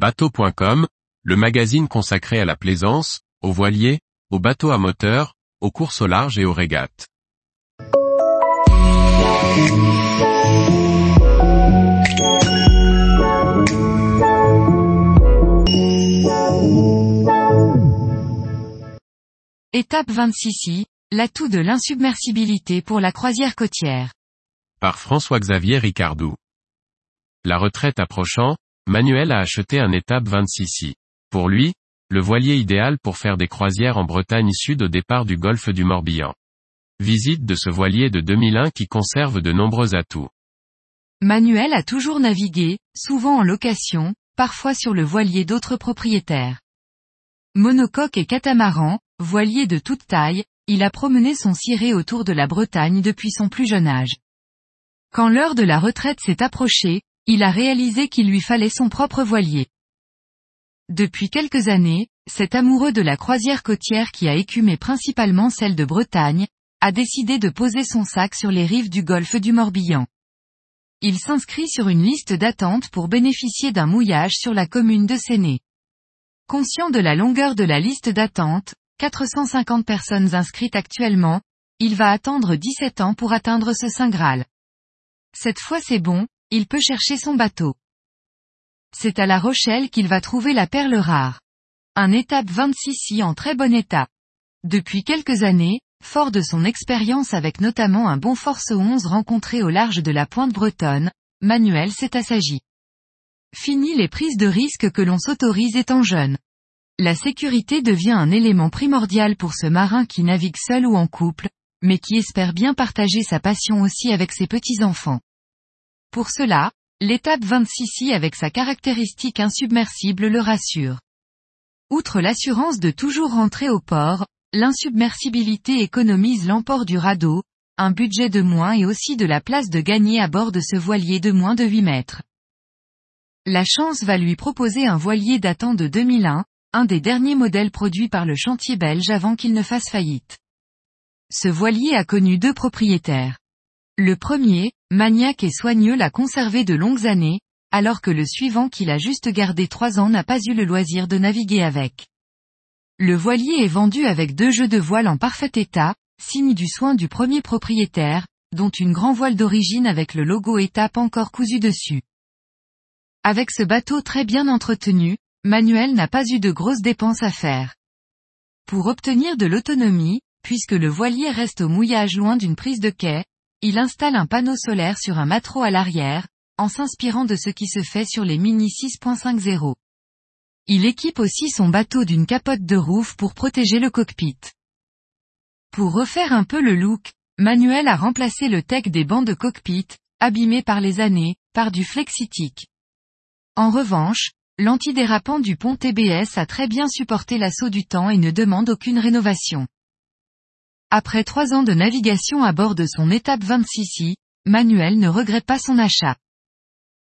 [0.00, 0.86] Bateau.com,
[1.24, 3.98] le magazine consacré à la plaisance, aux voiliers,
[4.30, 7.08] aux bateaux à moteur, aux courses au large et aux régates.
[19.72, 24.12] Étape 26i, l'atout de l'insubmersibilité pour la croisière côtière.
[24.78, 26.36] Par François-Xavier Ricardou.
[27.44, 28.54] La retraite approchant,
[28.88, 30.94] Manuel a acheté un étape 26i.
[31.28, 31.74] Pour lui,
[32.08, 35.84] le voilier idéal pour faire des croisières en Bretagne sud au départ du golfe du
[35.84, 36.32] Morbihan.
[36.98, 40.30] Visite de ce voilier de 2001 qui conserve de nombreux atouts.
[41.20, 46.58] Manuel a toujours navigué, souvent en location, parfois sur le voilier d'autres propriétaires.
[47.54, 52.46] Monocoque et catamaran, voilier de toute taille, il a promené son ciré autour de la
[52.46, 54.16] Bretagne depuis son plus jeune âge.
[55.12, 59.22] Quand l'heure de la retraite s'est approchée, il a réalisé qu'il lui fallait son propre
[59.22, 59.66] voilier.
[60.88, 65.84] Depuis quelques années, cet amoureux de la croisière côtière qui a écumé principalement celle de
[65.84, 66.46] Bretagne,
[66.80, 70.06] a décidé de poser son sac sur les rives du golfe du Morbihan.
[71.02, 75.60] Il s'inscrit sur une liste d'attente pour bénéficier d'un mouillage sur la commune de Séné.
[76.46, 81.42] Conscient de la longueur de la liste d'attente, 450 personnes inscrites actuellement,
[81.78, 84.46] il va attendre 17 ans pour atteindre ce Saint Graal.
[85.36, 87.74] Cette fois c'est bon, il peut chercher son bateau.
[88.96, 91.40] C'est à La Rochelle qu'il va trouver la perle rare.
[91.94, 94.08] Un étape 26 en très bon état.
[94.64, 99.68] Depuis quelques années, fort de son expérience avec notamment un bon Force 11 rencontré au
[99.68, 101.10] large de la pointe bretonne,
[101.42, 102.60] Manuel s'est assagi.
[103.54, 106.38] Fini les prises de risque que l'on s'autorise étant jeune.
[106.98, 111.48] La sécurité devient un élément primordial pour ce marin qui navigue seul ou en couple,
[111.82, 115.20] mais qui espère bien partager sa passion aussi avec ses petits-enfants.
[116.10, 120.98] Pour cela, l'étape 26i avec sa caractéristique insubmersible le rassure.
[121.90, 127.42] Outre l'assurance de toujours rentrer au port, l'insubmersibilité économise l'emport du radeau,
[127.76, 130.76] un budget de moins et aussi de la place de gagner à bord de ce
[130.76, 132.22] voilier de moins de 8 mètres.
[133.46, 138.08] La chance va lui proposer un voilier datant de 2001, un des derniers modèles produits
[138.08, 140.38] par le chantier belge avant qu'il ne fasse faillite.
[141.30, 143.38] Ce voilier a connu deux propriétaires.
[143.96, 147.40] Le premier, maniaque et soigneux l'a conservé de longues années,
[147.70, 151.08] alors que le suivant qu'il a juste gardé trois ans n'a pas eu le loisir
[151.08, 152.06] de naviguer avec.
[152.98, 156.94] Le voilier est vendu avec deux jeux de voile en parfait état, signe du soin
[156.94, 162.02] du premier propriétaire, dont une grand voile d'origine avec le logo étape encore cousu dessus.
[163.22, 167.74] Avec ce bateau très bien entretenu, Manuel n'a pas eu de grosses dépenses à faire.
[168.66, 173.24] Pour obtenir de l'autonomie, puisque le voilier reste au mouillage loin d'une prise de quai,
[173.60, 177.66] il installe un panneau solaire sur un mâtro à l'arrière, en s'inspirant de ce qui
[177.66, 179.74] se fait sur les Mini 6.50.
[180.68, 184.38] Il équipe aussi son bateau d'une capote de roof pour protéger le cockpit.
[185.72, 189.88] Pour refaire un peu le look, Manuel a remplacé le tech des bancs de cockpit,
[190.20, 192.68] abîmés par les années, par du Flexitic.
[193.56, 198.30] En revanche, l'antidérapant du pont TBS a très bien supporté l'assaut du temps et ne
[198.30, 199.66] demande aucune rénovation.
[200.90, 204.14] Après trois ans de navigation à bord de son étape 26i,
[204.46, 206.16] Manuel ne regrette pas son achat.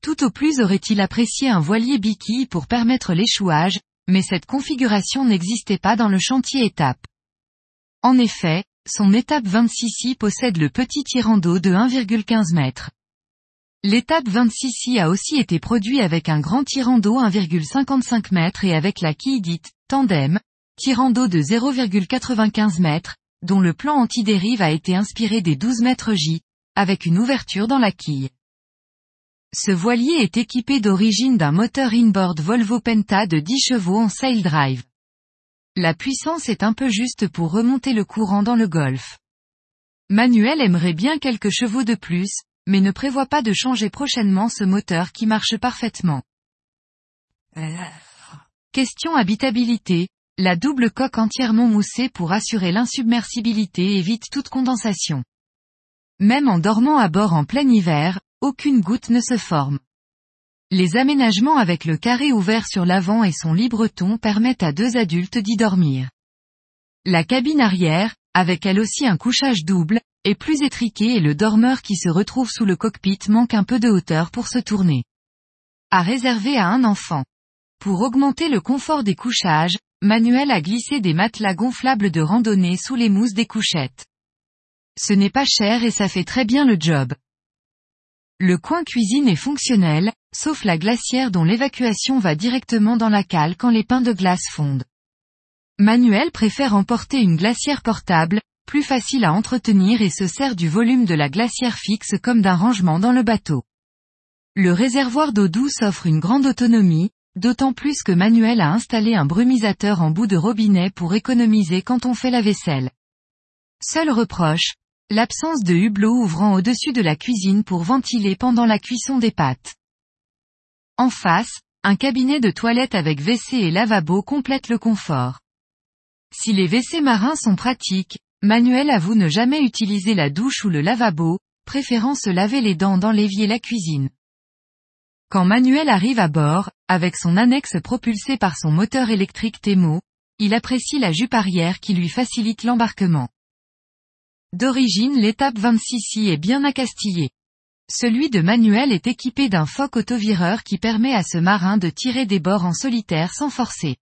[0.02, 3.78] Tout au plus aurait-il apprécié un voilier biquille pour permettre l'échouage,
[4.08, 7.04] mais cette configuration n'existait pas dans le chantier étape.
[8.02, 12.72] En effet, son étape 26i possède le petit tirant d'eau de 1,15 m.
[13.82, 19.02] L'étape 26i a aussi été produit avec un grand tirant d'eau 1,55 m et avec
[19.02, 20.40] la quille dite tandem,
[20.78, 23.00] tirant d'eau de 0,95 m,
[23.42, 26.40] dont le plan anti-dérive a été inspiré des 12 mètres J,
[26.74, 28.30] avec une ouverture dans la quille.
[29.54, 34.42] Ce voilier est équipé d'origine d'un moteur inboard Volvo Penta de 10 chevaux en sail
[34.42, 34.82] drive.
[35.76, 39.18] La puissance est un peu juste pour remonter le courant dans le golfe.
[40.10, 44.64] Manuel aimerait bien quelques chevaux de plus, mais ne prévoit pas de changer prochainement ce
[44.64, 46.22] moteur qui marche parfaitement.
[48.72, 55.22] Question habitabilité, la double coque entièrement moussée pour assurer l'insubmersibilité évite toute condensation.
[56.18, 59.78] Même en dormant à bord en plein hiver, aucune goutte ne se forme.
[60.72, 64.96] Les aménagements avec le carré ouvert sur l'avant et son libre ton permettent à deux
[64.96, 66.10] adultes d'y dormir.
[67.04, 71.80] La cabine arrière, avec elle aussi un couchage double, est plus étriquée et le dormeur
[71.80, 75.04] qui se retrouve sous le cockpit manque un peu de hauteur pour se tourner.
[75.92, 77.24] À réserver à un enfant.
[77.78, 82.94] Pour augmenter le confort des couchages, Manuel a glissé des matelas gonflables de randonnée sous
[82.94, 84.04] les mousses des couchettes.
[84.98, 87.14] Ce n'est pas cher et ça fait très bien le job.
[88.38, 93.56] Le coin cuisine est fonctionnel, sauf la glacière dont l'évacuation va directement dans la cale
[93.56, 94.84] quand les pains de glace fondent.
[95.78, 101.06] Manuel préfère emporter une glacière portable, plus facile à entretenir et se sert du volume
[101.06, 103.62] de la glacière fixe comme d'un rangement dans le bateau.
[104.54, 109.24] Le réservoir d'eau douce offre une grande autonomie, d'autant plus que Manuel a installé un
[109.24, 112.90] brumisateur en bout de robinet pour économiser quand on fait la vaisselle.
[113.82, 114.74] Seul reproche,
[115.10, 119.74] l'absence de hublot ouvrant au-dessus de la cuisine pour ventiler pendant la cuisson des pâtes.
[120.96, 125.40] En face, un cabinet de toilette avec WC et lavabo complète le confort.
[126.34, 130.80] Si les WC marins sont pratiques, Manuel avoue ne jamais utiliser la douche ou le
[130.80, 134.08] lavabo, préférant se laver les dents dans l'évier la cuisine.
[135.34, 140.00] Quand Manuel arrive à bord, avec son annexe propulsée par son moteur électrique Temo,
[140.38, 143.28] il apprécie la jupe arrière qui lui facilite l'embarquement.
[144.52, 147.30] D'origine l'étape 26i est bien accastillée.
[147.90, 152.26] Celui de Manuel est équipé d'un foc autovireur qui permet à ce marin de tirer
[152.26, 153.96] des bords en solitaire sans forcer.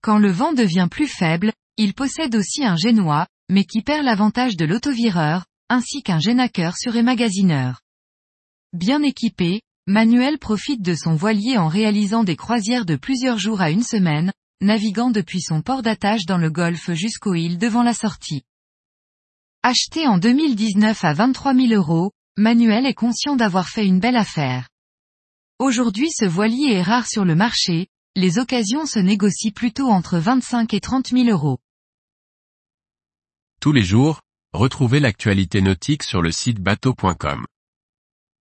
[0.00, 4.56] Quand le vent devient plus faible, il possède aussi un génois, mais qui perd l'avantage
[4.56, 7.82] de l'autovireur, ainsi qu'un génaqueur sur émagasineur.
[8.72, 13.70] Bien équipé, Manuel profite de son voilier en réalisant des croisières de plusieurs jours à
[13.70, 18.42] une semaine, naviguant depuis son port d'attache dans le golfe jusqu'aux îles devant la sortie.
[19.62, 24.68] Acheté en 2019 à 23 000 euros, Manuel est conscient d'avoir fait une belle affaire.
[25.58, 30.74] Aujourd'hui ce voilier est rare sur le marché, les occasions se négocient plutôt entre 25
[30.74, 31.60] et 30 000 euros.
[33.58, 34.20] Tous les jours,
[34.52, 37.46] retrouvez l'actualité nautique sur le site bateau.com.